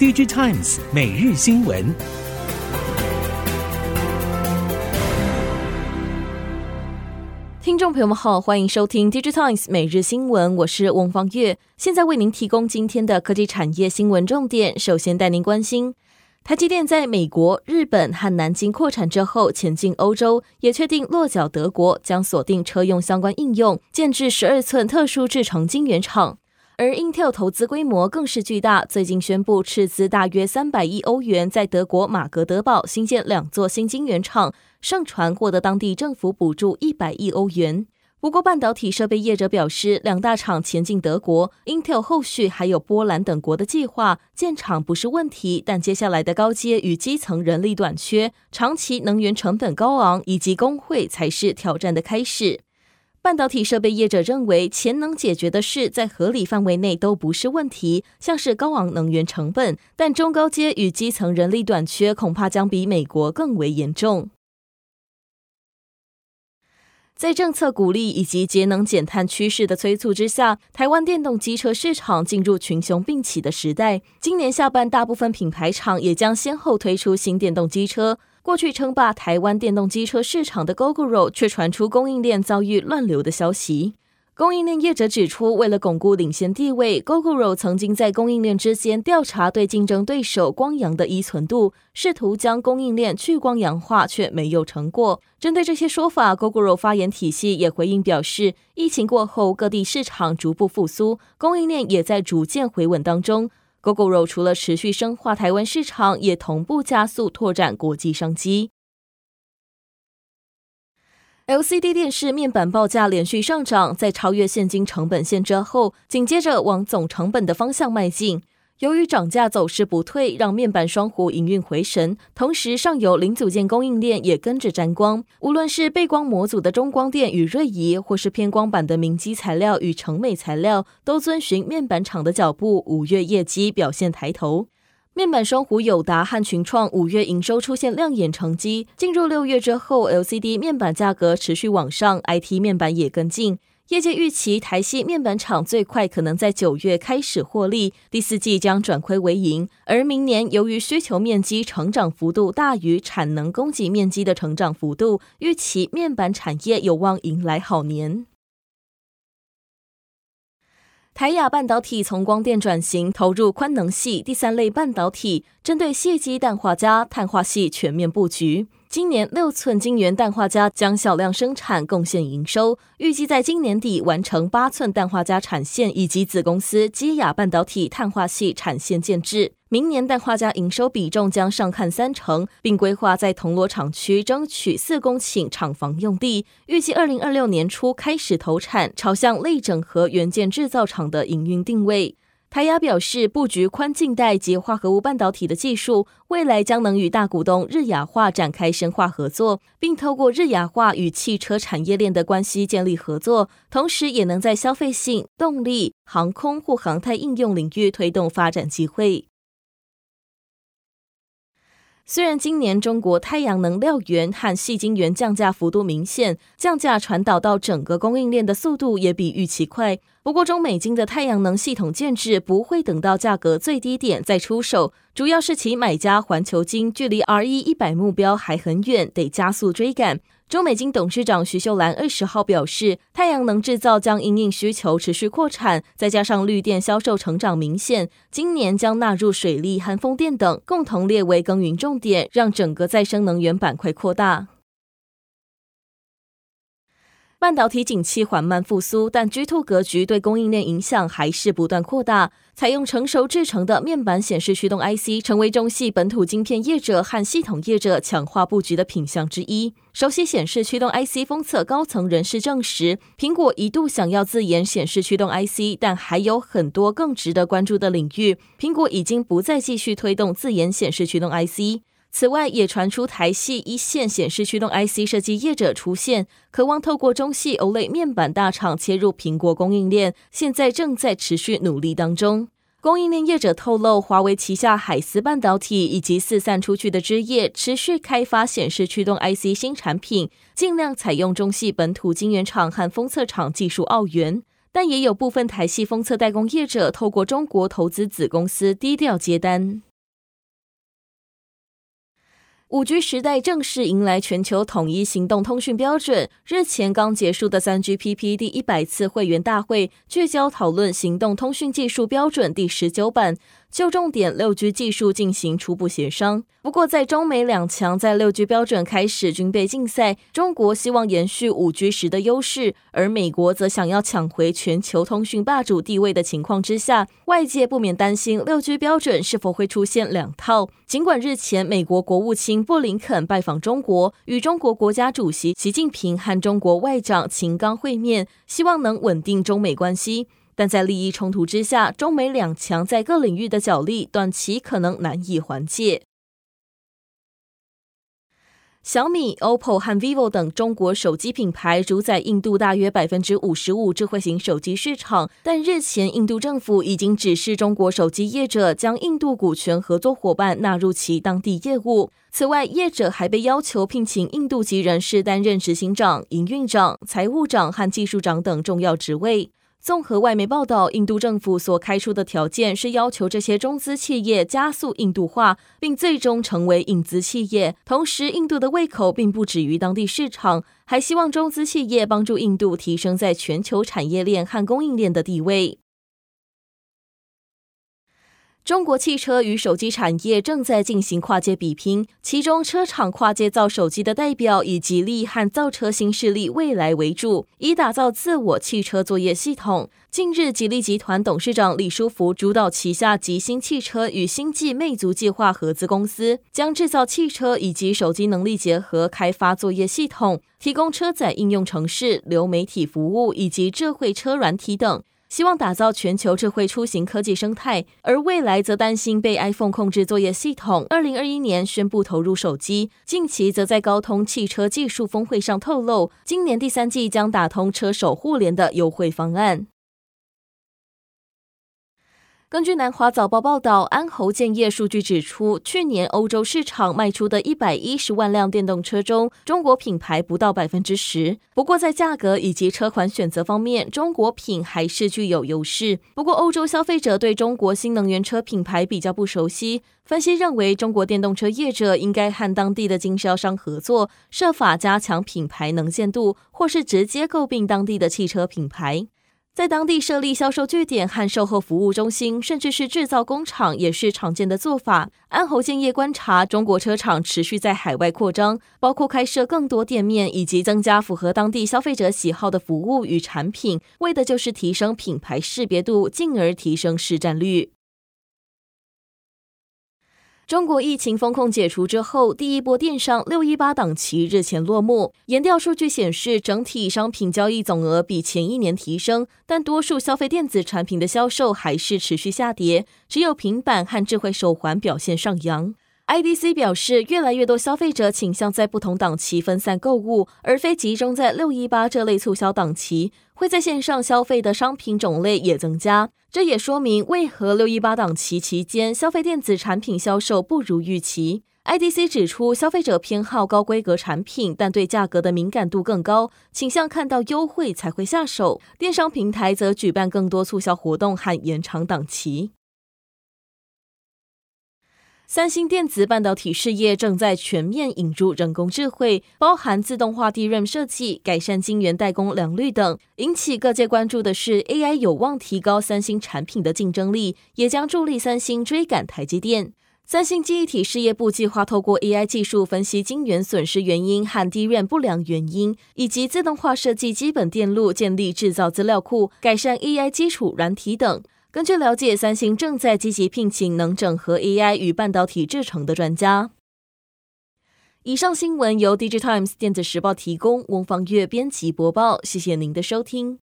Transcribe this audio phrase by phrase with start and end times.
[0.00, 1.94] DigiTimes 每日新闻。
[7.60, 14.78] 听众朋友们好，欢迎收听 DigiTimes 每日新闻，我是翁方月，现在为您提供今天的科技产业新闻重点。
[14.78, 15.94] 首先带您关心。
[16.42, 26.38] 台积电在美国、日本和南京扩产之后，前进欧洲，也确定落脚德国，将锁定车用相关应用，建置十二寸特殊制程晶圆厂。
[26.80, 37.86] 而 Intel 投资规模更是巨大，最近宣布斥资大约三百亿欧元，在德国马格德堡新建两座新晶圆厂，盛传获得当地政府补助一百亿欧元。
[38.18, 52.60] 不过，半导体设备业者表示，两大厂前进德国，Intel 后续还有波兰等国的计划，建厂不是问题，但接下来的高阶与基层人力短缺、长期能源成本高昂以及工会才是挑战的开始。
[53.22, 64.30] 半导体设备业者认为，钱能解决的事在合理范围内都不是问题，像是高昂能源成本，但中高阶与基层人力短缺恐怕将比美国更为严重。
[67.14, 74.00] 在政策鼓励以及节能减碳趋势的催促之下，台湾电动机车市场进入群雄并起的时代。
[74.18, 78.18] 今年下半，大部分品牌厂也将先后推出新电动机车。
[78.42, 83.94] 过去称霸台湾电动机车市场的 Gogoro 却传出供应链遭遇乱流的消息。
[84.34, 95.20] 供应链业者指出，为了巩固领先地位，Gogoro 曾经在供应链之间调查对竞争对手光阳的依存度，试图将供应链去光阳化，却没有成果。
[95.38, 103.50] 针对这些说法，Gogoro 发言体系也回应表示，疫情过后各地市场逐步复苏，供应链也在逐渐回稳当中。
[103.82, 108.70] Gogoro 除了持续深化台湾市场，也同步加速拓展国际商机。
[111.46, 118.42] LCD 电视面板报价连续上涨，在超越现金成本限制后，紧接着往总成本的方向迈进。
[118.80, 125.22] 由于涨价走势不退，让面板双弧营运回神，同时上游零组件供应链也跟着沾光。
[125.40, 134.68] 无论是背光模组的中光电与瑞仪，或是偏光板的明基材料与成美材料，都遵循面板厂的脚步，五月业绩表现抬头。
[135.12, 143.58] 面板双弧友达和群创五月营收出现亮眼成绩，进入六月之后，LCD 面板价格持续往上，IT 面板也跟进。
[143.90, 149.68] 业界预期台系面板厂最快可能在九月开始获利，第四季将转亏为盈。
[149.84, 158.26] 而明年由于需求面积成长幅度大于产能供给面积的成长幅度，预期面板产业有望迎来好年。
[161.20, 168.66] 台亚半导体从光电转型，投入宽能系第三类半导体，针对谢基氮化镓、碳化系全面布局。
[168.88, 172.78] 今年六寸晶圆氮化镓将小量生产，贡献营收。
[172.96, 179.52] 预计在今年底完成八寸氮化镓产线以及子公司基亚半导体碳化系产线建制。
[179.72, 186.44] 明年氮化镓营收比重将上看三成，并规划在铜锣厂区争取四公顷厂房用地。
[186.66, 192.16] 预计二零二六年初开始投产，朝向类整合元件制造厂的营运定位。
[192.50, 209.29] 台亚表示，布局宽静带及化合物半导体的技术，未来将能与大股东日亚化展开深化合作，并透过日亚化与汽车产业链的关系建立合作，同时也能在消费性、动力、航空或航太应用领域推动发展机会。
[212.12, 219.96] 虽然今年中国太阳能料源和细晶圆降价幅度明显，降价传导到整个供应链的速度也比预期快。
[220.24, 230.18] 不过，中美金的太阳能系统建制不会等到价格最低点再出手，主要是其买家环球金距离 RE 一百目标还很远，得加速追赶。
[230.48, 244.46] 中美金董事长徐秀兰二十号表示，太阳能制造将因应需求持续扩产，再加上绿电销售成长明显，今年将纳入水利和风电等，共同列为耕耘重点，让整个再生能源板块扩大。
[247.40, 252.30] 半导体景气缓慢复苏，但 G2 格局对供应链影响还是不断扩大。
[252.54, 259.72] 采用成熟制程的面板显示驱动 IC，成为中系本土晶片业者和系统业者强化布局的品项之一。
[259.94, 271.80] 熟悉显示驱动 IC 封测高层人士证实，苹果一度想要自研显示驱动 IC，但还有很多更值得关注的领域，苹果已经不再继续推动自研显示驱动 IC。
[272.12, 282.48] 此外，也传出台系一线显示驱动 IC 设计业者出现，渴望透过中系 OLED 面板大厂切入苹果供应链，现在正在持续努力当中。
[282.82, 294.42] 供应链业者透露，华为旗下海思半导体以及四散出去的枝叶，持续开发显示驱动 IC 新产品，尽量采用中系本土晶圆厂和封测厂技术奥援，
[294.72, 299.82] 但也有部分台系封测代工业者透过中国投资子公司低调接单。
[302.70, 306.30] 五 G 时代正式迎来全球统一行动通讯标准。
[306.46, 313.36] 日前刚结束的三 GPP 第一百次会员大会，聚焦讨论行动通讯技术标准第十九版。
[313.70, 316.44] 就重点六 G 技术进行初步协商。
[316.62, 330.68] 不过，在中美两强在六 G 标准开始军备竞赛，中国希望延续五 G 时的优势，而美国则想要抢回全球通讯霸主地位的情况之下，外界不免担心六 G 标准是否会出现两套。
[330.86, 340.26] 尽管日前美国国务卿布林肯拜访中国，与中国国家主席习近平和中国外长秦刚会面，希望能稳定中美关系。
[340.54, 346.02] 但在利益冲突之下，中美两强在各领域的角力，短期可能难以缓解。
[348.82, 362.10] 小米、OPPO 和 vivo 等中国手机品牌主宰印度大约百分之五十五智慧型手机市场，但日前印度政府已经指示中国手机业者将印度股权合作伙伴纳入其当地业务。
[362.32, 369.50] 此外，业者还被要求聘请印度籍人士担任执行长、营运长、财务长和技术长等重要职位。
[369.82, 377.74] 综合外媒报道，印度政府所开出的条件是要求这些中资企业加速印度化，并最终成为印资企业。
[377.86, 385.78] 同时，印度的胃口并不止于当地市场，还希望中资企业帮助印度提升在全球产业链和供应链的地位。
[388.64, 399.90] 中国汽车与手机产业正在进行跨界比拼，其中车厂跨界造手机的代表以吉利和造车新势力蔚来为主，以打造自我汽车作业系统。
[400.10, 415.02] 近日，吉利集团董事长李书福主导旗下吉星汽车与星际魅族计划合资公司，将制造汽车以及手机能力结合，开发作业系统，提供车载应用程式、流媒体服务以及智慧车软体等。
[415.30, 420.84] 希望打造全球智慧出行科技生态，而未来则担心被 iPhone 控制作业系统。
[420.90, 429.68] 二零二一年宣布投入手机，近期则在高通汽车技术峰会上透露，今年第三季将打通车手互联的优惠方案。
[432.50, 441.38] 根据南华早报报道，安侯建业数据指出，去年欧洲市场卖出的一百一十万辆电动车中，中国品牌不到百分之十。
[441.54, 446.00] 不过，在价格以及车款选择方面，中国品还是具有优势。
[446.16, 459.06] 不过，欧洲消费者对中国新能源车品牌比较不熟悉，分析认为，中国电动车业者应该和当地的经销商合作，设法加强品牌能见度，或是直接购并当地的汽车品牌。
[459.60, 465.10] 在当地设立销售据点和售后服务中心，甚至是制造工厂，也是常见的做法。
[465.28, 477.72] 安侯建业观察，中国车厂持续在海外扩张，包括开设更多店面，以及增加符合当地消费者喜好的服务与产品，为的就是提升品牌识别度，进而提升市占率。
[480.50, 485.12] 中国疫情风控解除之后，第一波电商六一八档期日前落幕。
[485.26, 495.72] 研调数据显示，整体商品交易总额比前一年提升，但多数消费电子产品的销售还是持续下跌，只有平板和智慧手环表现上扬。
[496.10, 503.12] IDC 表示，越来越多消费者倾向在不同档期分散购物，而非集中在六一八这类促销档期。
[503.32, 511.44] 会在线上消费的商品种类也增加，这也说明为何六一八档期期间消费电子产品销售不如预期。
[511.64, 518.60] IDC 指出，消费者偏好高规格产品，但对价格的敏感度更高，倾向看到优惠才会下手。
[518.76, 522.50] 电商平台则举办更多促销活动和延长档期。
[525.32, 532.98] 三星电子半导体事业正在全面引入人工智慧，包含自动化 DRAM 设计、改善晶圆代工良率等。
[533.18, 539.72] 引起各界关注的是，AI 有望提高三星产品的竞争力，也将助力三星追赶台积电。
[540.04, 551.22] 三星记忆体事业部计划透过 AI 技术分析晶圆损失原因和 DRAM 不良原因，以及自动化设计基本电路，建立制造资料库，改善 AI 基础软体等。
[551.52, 556.50] 根据了解，三星正在积极聘请能整合 AI 与半导体制成的专家。
[558.04, 562.20] 以上新闻由 DigiTimes 电子时报提供，翁方月编辑播报。
[562.22, 563.38] 谢谢您的收听。